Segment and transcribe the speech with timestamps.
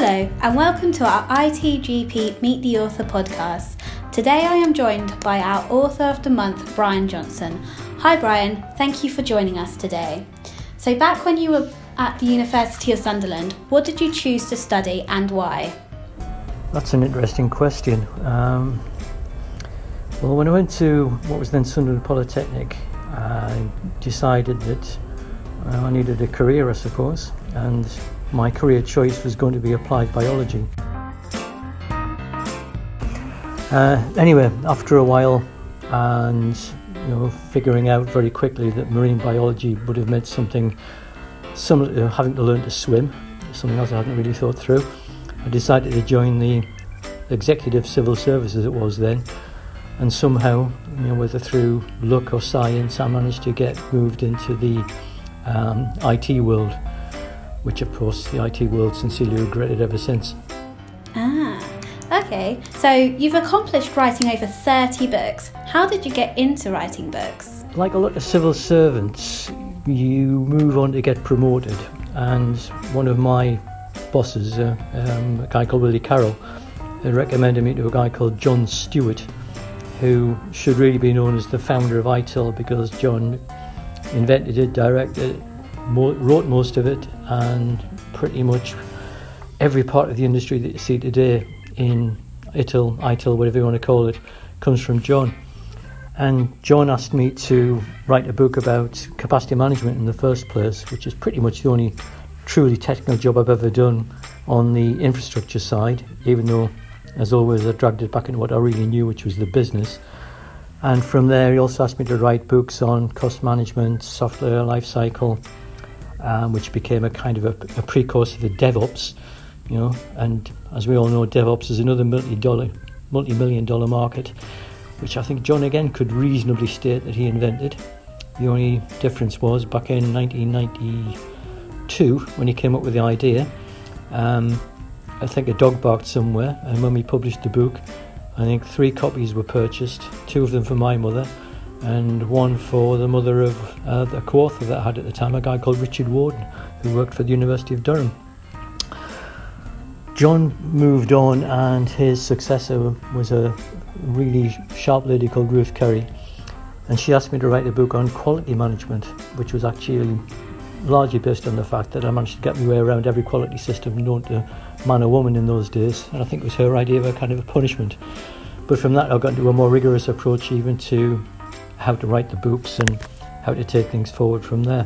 [0.00, 3.80] Hello, and welcome to our ITGP Meet the Author podcast.
[4.12, 7.60] Today I am joined by our Author of the Month, Brian Johnson.
[7.98, 10.24] Hi, Brian, thank you for joining us today.
[10.76, 14.56] So, back when you were at the University of Sunderland, what did you choose to
[14.56, 15.72] study and why?
[16.72, 18.06] That's an interesting question.
[18.24, 18.80] Um,
[20.22, 23.68] well, when I went to what was then Sunderland Polytechnic, I
[23.98, 24.98] decided that
[25.66, 27.84] uh, I needed a career, I suppose, and
[28.32, 30.64] my career choice was going to be applied biology.
[33.70, 35.46] Uh, anyway, after a while,
[35.90, 36.56] and
[36.94, 40.76] you know, figuring out very quickly that marine biology would have meant something
[41.54, 43.12] similar to having to learn to swim,
[43.52, 44.84] something else I hadn't really thought through.
[45.44, 46.62] I decided to join the
[47.30, 49.22] executive civil service as it was then,
[49.98, 54.54] and somehow, you know, whether through luck or science, I managed to get moved into
[54.56, 54.78] the
[55.44, 56.76] um, IT world
[57.62, 60.34] which of course the IT world sincerely regretted ever since.
[61.14, 61.80] Ah,
[62.12, 62.60] okay.
[62.76, 65.50] So you've accomplished writing over 30 books.
[65.66, 67.64] How did you get into writing books?
[67.74, 69.50] Like a lot of civil servants,
[69.86, 71.76] you move on to get promoted.
[72.14, 72.58] And
[72.92, 73.58] one of my
[74.12, 76.36] bosses, uh, um, a guy called Willie Carroll,
[77.04, 79.20] recommended me to a guy called John Stewart,
[80.00, 83.38] who should really be known as the founder of ITIL because John
[84.12, 85.42] invented it, directed it,
[85.94, 88.74] wrote most of it, and pretty much
[89.60, 92.16] every part of the industry that you see today in
[92.54, 94.18] ITIL, ITIL, whatever you want to call it,
[94.60, 95.34] comes from John.
[96.16, 100.90] And John asked me to write a book about capacity management in the first place,
[100.90, 101.94] which is pretty much the only
[102.44, 104.10] truly technical job I've ever done
[104.48, 106.70] on the infrastructure side, even though,
[107.16, 109.98] as always, I dragged it back into what I really knew, which was the business.
[110.82, 115.44] And from there, he also asked me to write books on cost management, software lifecycle,
[116.20, 119.14] um, which became a kind of a, a precursor to DevOps,
[119.68, 119.94] you know.
[120.16, 122.70] And as we all know, DevOps is another multi-dollar,
[123.10, 124.28] multi-million dollar market,
[125.00, 127.76] which I think John again could reasonably state that he invented.
[128.40, 133.46] The only difference was back in 1992 when he came up with the idea.
[134.10, 134.60] Um,
[135.20, 137.80] I think a dog barked somewhere, and when we published the book,
[138.36, 141.26] I think three copies were purchased, two of them for my mother
[141.82, 145.34] and one for the mother of uh, the co-author that I had at the time,
[145.34, 146.40] a guy called Richard Warden,
[146.82, 148.12] who worked for the University of Durham.
[150.14, 153.54] John moved on, and his successor was a
[154.02, 156.06] really sharp lady called Ruth Curry,
[156.88, 159.04] and she asked me to write a book on quality management,
[159.36, 160.18] which was actually
[160.84, 163.58] largely based on the fact that I managed to get my way around every quality
[163.58, 164.48] system known to
[164.86, 167.12] man or woman in those days, and I think it was her idea of a
[167.12, 167.96] kind of a punishment.
[168.66, 171.24] But from that, I got into a more rigorous approach, even to
[171.78, 172.98] how to write the books and
[173.42, 174.84] how to take things forward from there.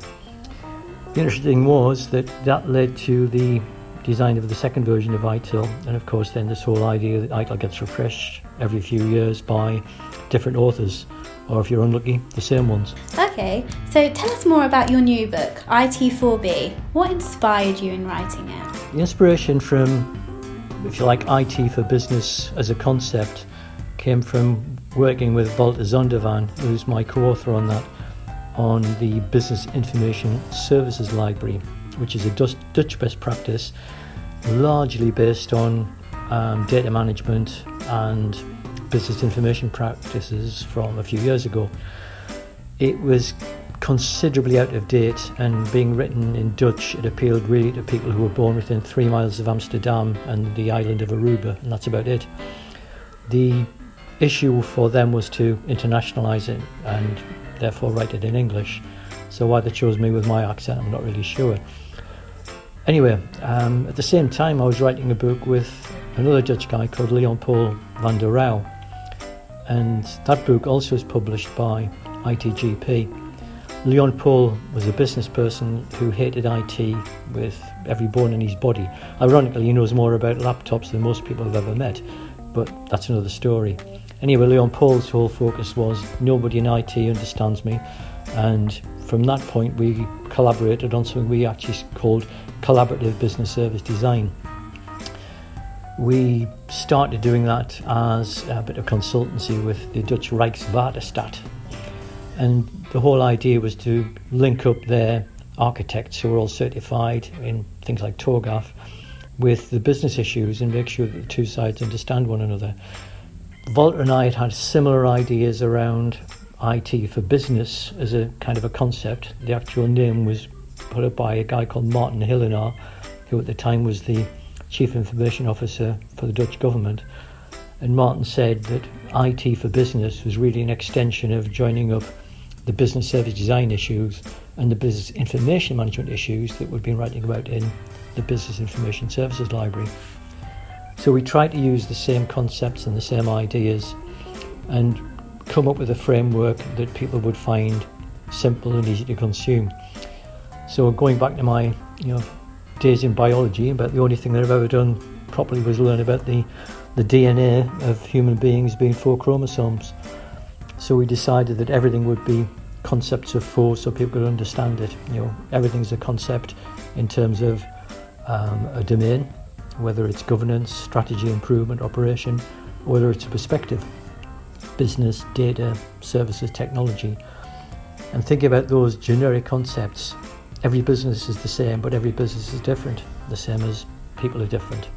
[1.14, 3.60] The interesting thing was that that led to the
[4.02, 7.30] design of the second version of ITIL, and of course, then this whole idea that
[7.30, 9.82] ITIL gets refreshed every few years by
[10.30, 11.06] different authors,
[11.48, 12.94] or if you're unlucky, the same ones.
[13.18, 16.74] Okay, so tell us more about your new book, IT4B.
[16.92, 18.92] What inspired you in writing it?
[18.92, 20.18] The inspiration from,
[20.86, 23.46] if you like, IT for business as a concept
[24.02, 24.60] came from
[24.96, 27.84] working with Walter Zondervan, who's my co author on that,
[28.56, 31.58] on the Business Information Services Library,
[31.98, 33.72] which is a Dutch best practice
[34.48, 35.88] largely based on
[36.30, 38.32] um, data management and
[38.90, 41.70] business information practices from a few years ago.
[42.80, 43.34] It was
[43.78, 48.24] considerably out of date and being written in Dutch, it appealed really to people who
[48.24, 52.08] were born within three miles of Amsterdam and the island of Aruba, and that's about
[52.08, 52.26] it.
[53.28, 53.64] The
[54.22, 57.20] issue for them was to internationalize it and
[57.58, 58.80] therefore write it in English.
[59.30, 61.58] So why they chose me with my accent, I'm not really sure.
[62.86, 65.70] Anyway, um, at the same time, I was writing a book with
[66.16, 68.64] another Dutch guy called Leon Paul van der Rauw,
[69.68, 71.88] and that book also is published by
[72.24, 73.20] ITGP.
[73.84, 76.96] Leon Paul was a business person who hated IT
[77.32, 78.88] with every bone in his body.
[79.20, 82.02] Ironically, he knows more about laptops than most people have ever met,
[82.52, 83.76] but that's another story.
[84.22, 87.80] Anyway, Leon Paul's whole focus was nobody in IT understands me,
[88.34, 92.24] and from that point we collaborated on something we actually called
[92.60, 94.30] collaborative business service design.
[95.98, 101.38] We started doing that as a bit of consultancy with the Dutch Rijkswaterstaat,
[102.38, 105.26] and the whole idea was to link up their
[105.58, 108.66] architects who are all certified in things like TOGAF
[109.38, 112.74] with the business issues and make sure that the two sides understand one another.
[113.70, 116.18] Walter and I had had similar ideas around
[116.62, 119.32] IT for business as a kind of a concept.
[119.40, 122.74] The actual name was put up by a guy called Martin Hillenaar,
[123.30, 124.26] who at the time was the
[124.68, 127.02] Chief Information Officer for the Dutch government.
[127.80, 128.82] And Martin said that
[129.14, 132.02] IT for business was really an extension of joining up
[132.66, 134.22] the business service design issues
[134.56, 137.68] and the business information management issues that we've been writing about in
[138.14, 139.88] the Business Information Services Library.
[141.02, 143.96] So we try to use the same concepts and the same ideas
[144.68, 145.00] and
[145.46, 147.84] come up with a framework that people would find
[148.30, 149.72] simple and easy to consume.
[150.68, 152.22] So going back to my you know
[152.78, 154.94] days in biology, about the only thing that I've ever done
[155.32, 156.44] properly was learn about the
[156.94, 159.94] the DNA of human beings being four chromosomes.
[160.78, 162.46] So we decided that everything would be
[162.84, 164.94] concepts of four so people could understand it.
[165.08, 166.54] You know, everything's a concept
[166.94, 167.64] in terms of
[168.28, 169.26] um, a domain,
[169.82, 172.38] whether it's governance, strategy, improvement, operation,
[172.84, 173.84] whether it's a perspective,
[174.76, 177.16] business, data, services, technology.
[178.12, 180.14] And think about those generic concepts.
[180.64, 183.86] Every business is the same, but every business is different, the same as
[184.16, 184.88] people are different.